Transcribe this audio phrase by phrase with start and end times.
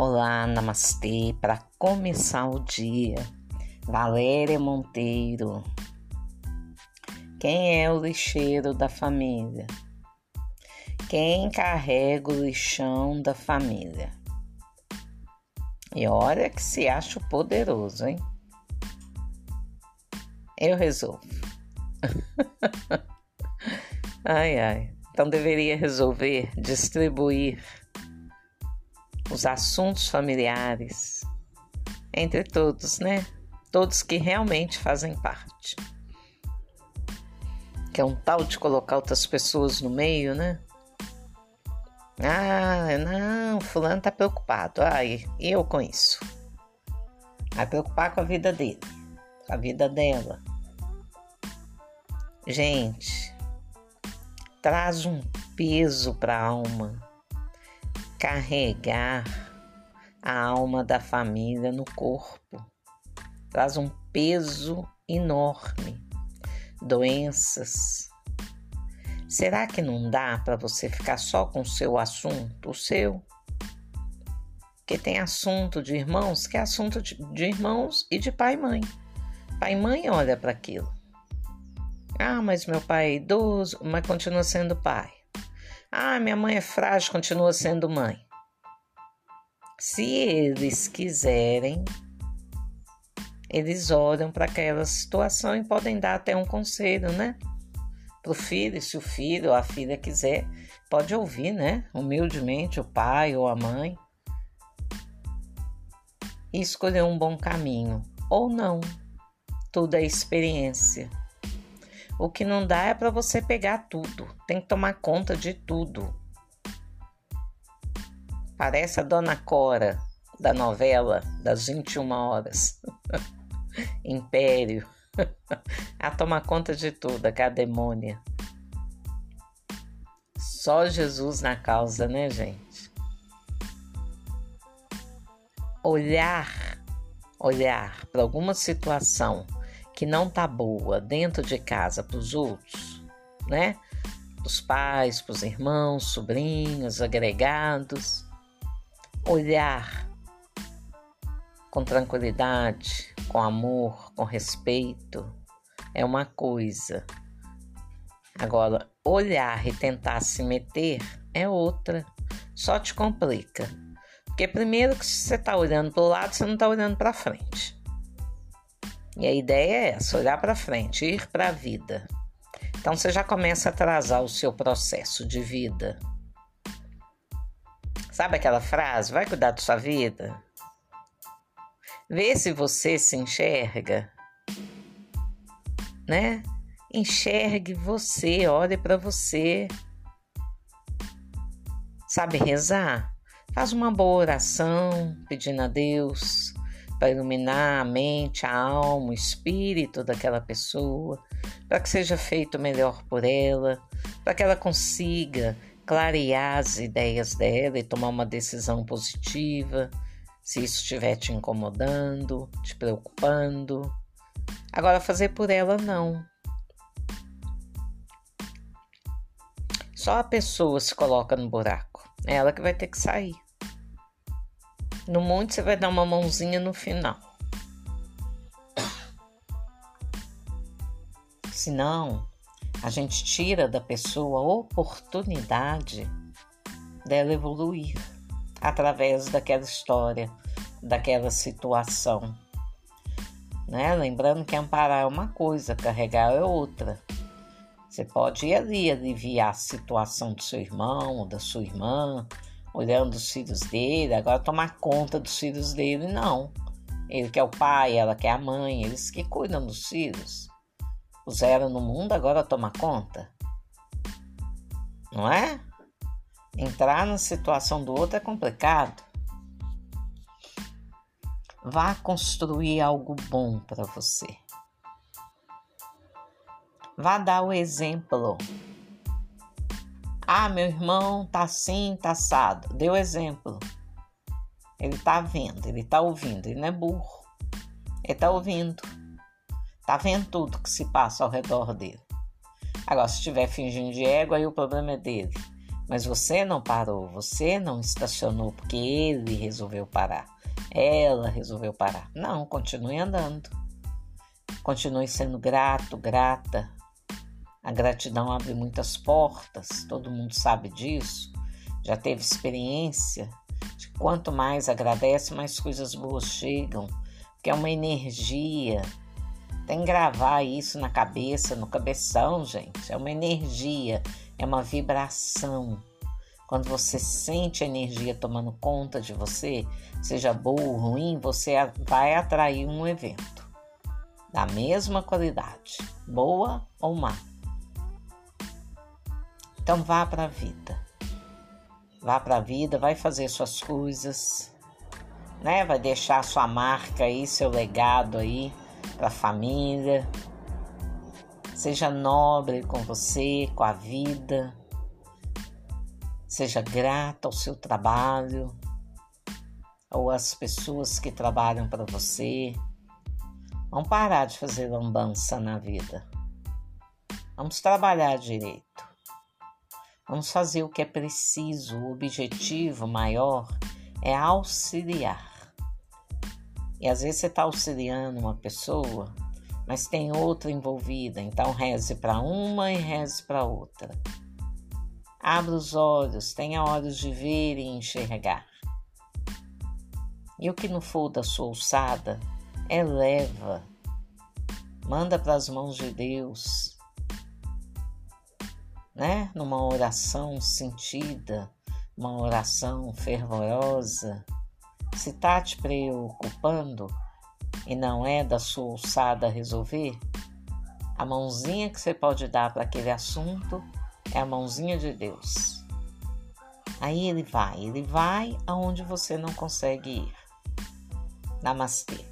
[0.00, 1.34] Olá, namastê.
[1.40, 3.16] Para começar o dia,
[3.82, 5.64] Valéria Monteiro.
[7.40, 9.66] Quem é o lixeiro da família?
[11.08, 14.12] Quem carrega o lixão da família?
[15.96, 18.20] E olha que se acha poderoso, hein?
[20.60, 21.26] Eu resolvo.
[24.24, 24.94] ai, ai.
[25.10, 27.60] Então deveria resolver distribuir
[29.30, 31.22] os assuntos familiares
[32.12, 33.26] entre todos, né?
[33.70, 35.76] Todos que realmente fazem parte.
[37.92, 40.60] Que é um tal de colocar outras pessoas no meio, né?
[42.20, 44.82] Ah, não, fulano tá preocupado.
[44.82, 46.18] Ai, eu com isso.
[47.54, 48.80] Vai preocupar com a vida dele,
[49.46, 50.42] com a vida dela.
[52.46, 53.34] Gente,
[54.62, 55.20] traz um
[55.54, 57.07] peso para a alma
[58.18, 59.24] carregar
[60.22, 62.64] a alma da família no corpo.
[63.50, 65.98] Traz um peso enorme.
[66.82, 68.08] Doenças.
[69.28, 73.22] Será que não dá para você ficar só com o seu assunto, o seu?
[74.78, 78.80] Porque tem assunto de irmãos que é assunto de, irmãos e de pai e mãe.
[79.60, 80.90] Pai e mãe olha para aquilo.
[82.18, 85.17] Ah, mas meu pai é idoso, mas continua sendo pai.
[85.90, 88.18] Ah, minha mãe é frágil, continua sendo mãe.
[89.80, 91.82] Se eles quiserem,
[93.48, 97.38] eles olham para aquela situação e podem dar até um conselho, né?
[98.22, 100.46] Para o filho, se o filho ou a filha quiser,
[100.90, 101.88] pode ouvir, né?
[101.94, 103.96] Humildemente, o pai ou a mãe.
[106.52, 108.02] E escolher um bom caminho.
[108.28, 108.80] Ou não.
[109.72, 111.08] Tudo é experiência.
[112.18, 116.12] O que não dá é para você pegar tudo, tem que tomar conta de tudo.
[118.56, 119.96] Parece a Dona Cora
[120.40, 122.82] da novela das 21 horas.
[124.04, 124.84] Império.
[125.98, 128.20] a tomar conta de tudo, a demônia.
[130.36, 132.92] Só Jesus na causa, né, gente?
[135.84, 136.48] Olhar,
[137.38, 139.46] olhar para alguma situação
[139.98, 143.02] que não tá boa dentro de casa para os outros,
[143.48, 143.74] né?
[144.46, 148.24] Os pais, para os irmãos, sobrinhos, agregados,
[149.26, 150.08] olhar
[151.68, 155.34] com tranquilidade, com amor, com respeito
[155.92, 157.04] é uma coisa.
[158.38, 161.00] Agora, olhar e tentar se meter
[161.34, 162.06] é outra.
[162.54, 163.68] Só te complica.
[164.26, 167.76] Porque primeiro que você está olhando para o lado, você não está olhando para frente.
[169.18, 172.06] E a ideia é essa: olhar para frente, ir para a vida.
[172.78, 175.98] Então você já começa a atrasar o seu processo de vida.
[178.12, 179.12] Sabe aquela frase?
[179.12, 180.40] Vai cuidar da sua vida?
[182.08, 184.10] Vê se você se enxerga,
[186.08, 186.42] né?
[186.92, 189.68] Enxergue você, olhe para você.
[192.08, 193.12] Sabe rezar?
[193.52, 196.54] Faz uma boa oração pedindo a Deus
[196.98, 201.22] para iluminar a mente, a alma, o espírito daquela pessoa,
[201.68, 203.80] para que seja feito melhor por ela,
[204.24, 205.56] para que ela consiga
[205.86, 209.90] clarear as ideias dela e tomar uma decisão positiva,
[210.42, 213.92] se isso estiver te incomodando, te preocupando.
[214.72, 216.24] Agora, fazer por ela, não.
[219.94, 222.08] Só a pessoa se coloca no buraco.
[222.26, 223.34] É ela que vai ter que sair.
[225.08, 227.16] No monte você vai dar uma mãozinha no final.
[231.50, 232.28] Senão,
[232.82, 236.06] a gente tira da pessoa a oportunidade
[237.06, 237.94] dela evoluir
[238.60, 240.30] através daquela história,
[240.82, 242.34] daquela situação.
[243.66, 243.94] Né?
[243.94, 247.02] Lembrando que amparar é uma coisa, carregar é outra.
[247.88, 252.26] Você pode ir ali aliviar a situação do seu irmão da sua irmã,
[252.74, 256.52] olhando os filhos dele, agora tomar conta dos filhos dele, não.
[257.08, 260.48] Ele que é o pai, ela que é a mãe, eles que cuidam dos filhos.
[261.24, 263.30] Puseram no mundo, agora toma conta.
[265.12, 265.60] Não é?
[266.56, 269.02] Entrar na situação do outro é complicado.
[271.64, 274.26] Vá construir algo bom para você.
[276.96, 278.36] Vá dar o exemplo
[280.30, 282.68] ah, meu irmão tá assim, tá assado.
[282.74, 283.58] Deu exemplo.
[284.78, 287.24] Ele tá vendo, ele tá ouvindo, ele não é burro.
[288.04, 288.82] Ele tá ouvindo.
[289.86, 291.98] Tá vendo tudo que se passa ao redor dele.
[292.86, 295.32] Agora, se estiver fingindo de ego, aí o problema é dele.
[295.88, 300.26] Mas você não parou, você não estacionou porque ele resolveu parar,
[300.70, 302.10] ela resolveu parar.
[302.14, 303.48] Não, continue andando.
[304.62, 306.68] Continue sendo grato, grata.
[307.68, 311.30] A gratidão abre muitas portas, todo mundo sabe disso.
[311.84, 313.28] Já teve experiência
[313.76, 316.88] de quanto mais agradece, mais coisas boas chegam,
[317.34, 318.80] porque é uma energia.
[319.66, 322.90] Tem que gravar isso na cabeça, no cabeção, gente.
[322.90, 324.02] É uma energia,
[324.38, 325.78] é uma vibração.
[326.46, 329.66] Quando você sente a energia tomando conta de você,
[330.02, 331.52] seja boa ou ruim, você
[331.86, 333.46] vai atrair um evento
[334.32, 335.76] da mesma qualidade,
[336.06, 337.14] boa ou má.
[339.68, 340.82] Então vá para a vida.
[342.00, 344.50] Vá para a vida, vai fazer suas coisas,
[345.42, 345.62] né?
[345.66, 348.50] Vai deixar sua marca aí, seu legado aí
[348.96, 350.08] para a família.
[351.54, 354.56] Seja nobre com você, com a vida.
[356.26, 358.56] Seja grata ao seu trabalho
[359.90, 362.54] ou às pessoas que trabalham para você.
[363.70, 366.08] Vamos parar de fazer lambança na vida.
[367.36, 368.87] Vamos trabalhar direito.
[370.08, 371.76] Vamos fazer o que é preciso.
[371.76, 373.48] O objetivo maior
[374.02, 375.52] é auxiliar.
[376.80, 379.12] E às vezes você está auxiliando uma pessoa
[379.68, 383.90] mas tem outra envolvida, então reze para uma e reze para outra.
[385.20, 388.46] Abra os olhos, tenha olhos de ver e enxergar.
[390.40, 392.18] E o que não for da sua alçada,
[392.70, 393.62] eleva,
[394.86, 396.77] manda para as mãos de Deus,
[398.98, 399.30] né?
[399.32, 401.48] Numa oração sentida,
[401.96, 404.24] uma oração fervorosa.
[404.96, 406.88] Se está te preocupando,
[407.64, 409.96] e não é da sua alçada resolver,
[410.96, 413.62] a mãozinha que você pode dar para aquele assunto
[414.12, 415.64] é a mãozinha de Deus.
[416.80, 420.14] Aí ele vai, ele vai aonde você não consegue ir.
[421.40, 422.07] Namastê.